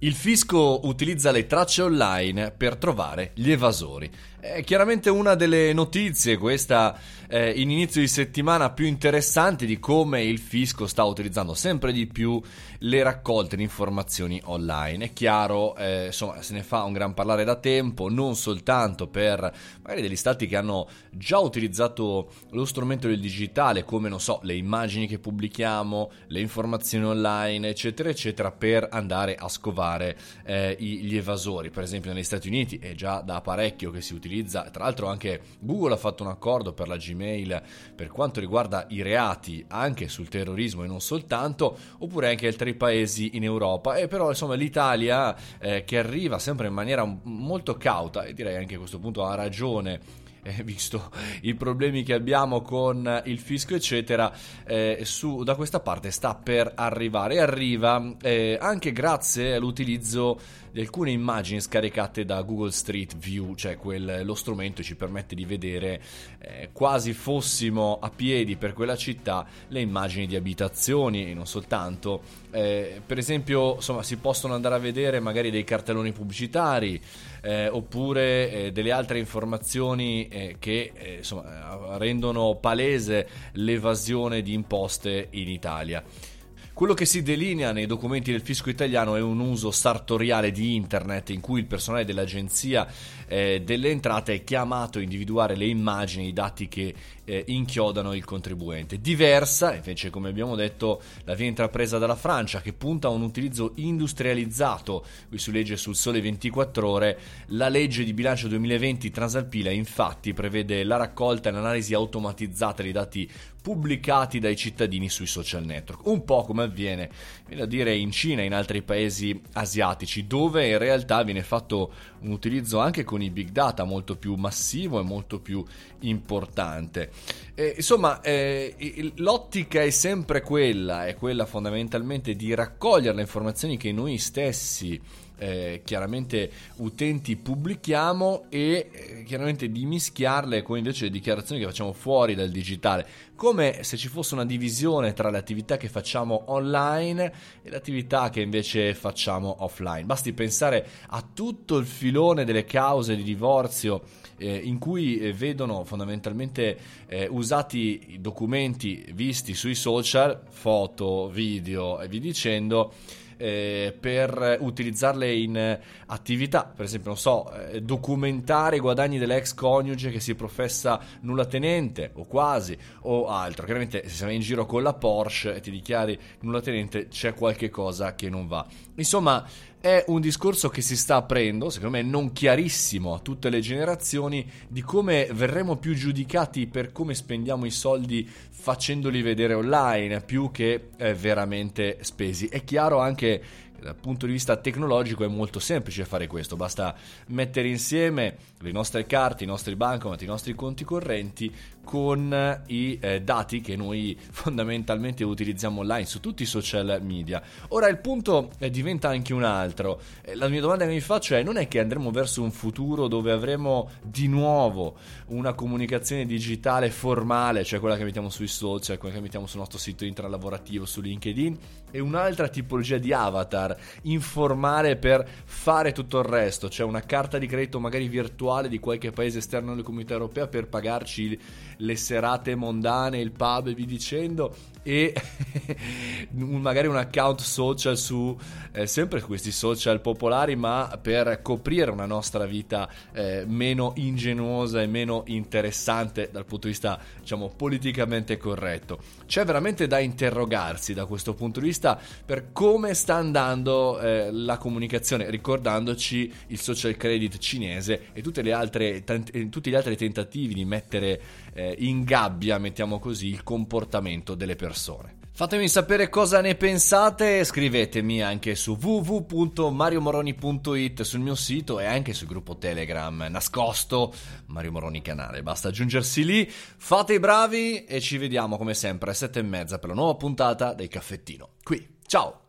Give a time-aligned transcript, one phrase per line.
[0.00, 4.08] Il fisco utilizza le tracce online per trovare gli evasori.
[4.40, 6.96] È chiaramente una delle notizie, questa
[7.26, 12.06] eh, in inizio di settimana più interessanti di come il fisco sta utilizzando sempre di
[12.06, 12.40] più
[12.78, 15.06] le raccolte di informazioni online.
[15.06, 19.52] È chiaro, eh, insomma, se ne fa un gran parlare da tempo, non soltanto per
[19.82, 24.54] magari degli stati che hanno già utilizzato lo strumento del digitale, come non so, le
[24.54, 31.70] immagini che pubblichiamo, le informazioni online, eccetera, eccetera, per andare a scovare eh, gli evasori.
[31.70, 35.08] Per esempio, negli Stati Uniti è già da parecchio che si utilizza utilizza, tra l'altro
[35.08, 37.62] anche Google ha fatto un accordo per la Gmail
[37.94, 43.36] per quanto riguarda i reati anche sul terrorismo e non soltanto, oppure anche altri paesi
[43.36, 43.96] in Europa.
[43.96, 48.74] E però insomma l'Italia eh, che arriva sempre in maniera molto cauta e direi anche
[48.74, 51.10] a questo punto ha ragione eh, visto
[51.42, 54.32] i problemi che abbiamo con il fisco, eccetera,
[54.64, 57.34] eh, su, da questa parte sta per arrivare.
[57.34, 60.38] E arriva eh, anche grazie all'utilizzo
[60.70, 65.44] di alcune immagini scaricate da Google Street View, cioè quel, lo strumento ci permette di
[65.44, 66.00] vedere
[66.38, 72.22] eh, quasi fossimo a piedi per quella città le immagini di abitazioni e non soltanto.
[72.50, 77.00] Eh, per esempio, insomma, si possono andare a vedere magari dei cartelloni pubblicitari
[77.42, 85.28] eh, oppure eh, delle altre informazioni eh, che eh, insomma, rendono palese l'evasione di imposte
[85.30, 86.02] in Italia.
[86.78, 91.30] Quello che si delinea nei documenti del fisco italiano è un uso sartoriale di internet
[91.30, 92.86] in cui il personale dell'agenzia
[93.26, 98.24] eh, delle entrate è chiamato a individuare le immagini, i dati che eh, inchiodano il
[98.24, 99.00] contribuente.
[99.00, 103.72] Diversa, invece, come abbiamo detto, la via intrapresa dalla Francia che punta a un utilizzo
[103.74, 110.32] industrializzato, qui si legge sul Sole 24 ore, la legge di bilancio 2020 Transalpina infatti
[110.32, 113.28] prevede la raccolta e l'analisi automatizzata dei dati
[113.68, 117.10] pubblicati dai cittadini sui social network, un po' come avviene,
[117.46, 121.92] viene a dire, in Cina e in altri paesi asiatici, dove in realtà viene fatto
[122.20, 125.62] un utilizzo anche con i big data molto più massivo e molto più
[126.00, 127.10] importante.
[127.54, 133.92] Eh, insomma, eh, l'ottica è sempre quella, è quella fondamentalmente di raccogliere le informazioni che
[133.92, 134.98] noi stessi
[135.38, 141.92] eh, chiaramente utenti pubblichiamo e eh, chiaramente di mischiarle con invece le dichiarazioni che facciamo
[141.92, 147.32] fuori dal digitale, come se ci fosse una divisione tra le attività che facciamo online
[147.62, 150.04] e le attività che invece facciamo offline.
[150.04, 154.02] Basti pensare a tutto il filone delle cause di divorzio
[154.38, 162.00] eh, in cui eh, vedono fondamentalmente eh, usati i documenti visti sui social, foto, video
[162.00, 162.92] e vi dicendo
[163.38, 170.10] eh, per utilizzarle in attività, per esempio, non so, eh, documentare i guadagni dell'ex coniuge
[170.10, 173.64] che si professa nulla tenente o quasi o altro.
[173.64, 177.70] Chiaramente se vai in giro con la Porsche e ti dichiari nulla tenente c'è qualche
[177.70, 178.66] cosa che non va.
[178.96, 179.46] Insomma,
[179.80, 184.48] è un discorso che si sta aprendo, secondo me non chiarissimo a tutte le generazioni,
[184.66, 190.88] di come verremo più giudicati per come spendiamo i soldi facendoli vedere online più che
[190.96, 192.46] eh, veramente spesi.
[192.46, 193.40] È chiaro anche
[193.80, 196.94] dal punto di vista tecnologico è molto semplice fare questo, basta
[197.28, 201.52] mettere insieme le nostre carte, i nostri bancomat, i nostri conti correnti
[201.88, 207.42] con i eh, dati che noi fondamentalmente utilizziamo online su tutti i social media.
[207.68, 209.98] Ora il punto eh, diventa anche un altro.
[210.22, 213.08] Eh, la mia domanda che mi faccio è non è che andremo verso un futuro
[213.08, 214.96] dove avremo di nuovo
[215.28, 219.78] una comunicazione digitale formale, cioè quella che mettiamo sui social, quella che mettiamo sul nostro
[219.78, 221.58] sito internet lavorativo, su LinkedIn
[221.90, 227.38] e un'altra tipologia di avatar avatar informale per fare tutto il resto, cioè una carta
[227.38, 231.38] di credito magari virtuale di qualche paese esterno alla comunità europea per pagarci
[231.78, 235.12] le serate mondane, il pub e vi dicendo e
[236.32, 238.36] magari un account social su
[238.72, 244.86] eh, sempre questi social popolari ma per coprire una nostra vita eh, meno ingenuosa e
[244.86, 248.98] meno interessante dal punto di vista diciamo politicamente corretto.
[249.26, 253.57] C'è veramente da interrogarsi da questo punto di vista per come sta andando
[254.00, 260.54] eh, la comunicazione ricordandoci il social credit cinese e altre, t- tutti gli altri tentativi
[260.54, 261.20] di mettere
[261.52, 265.16] eh, in gabbia mettiamo così il comportamento delle persone persone.
[265.38, 272.26] Fatemi sapere cosa ne pensate, scrivetemi anche su www.mariomoroni.it sul mio sito e anche sul
[272.26, 274.12] gruppo Telegram nascosto
[274.46, 275.44] Mario Moroni canale.
[275.44, 279.78] Basta aggiungersi lì, fate i bravi e ci vediamo come sempre alle sette e mezza
[279.78, 281.50] per la nuova puntata del caffettino.
[281.62, 282.47] Qui, ciao!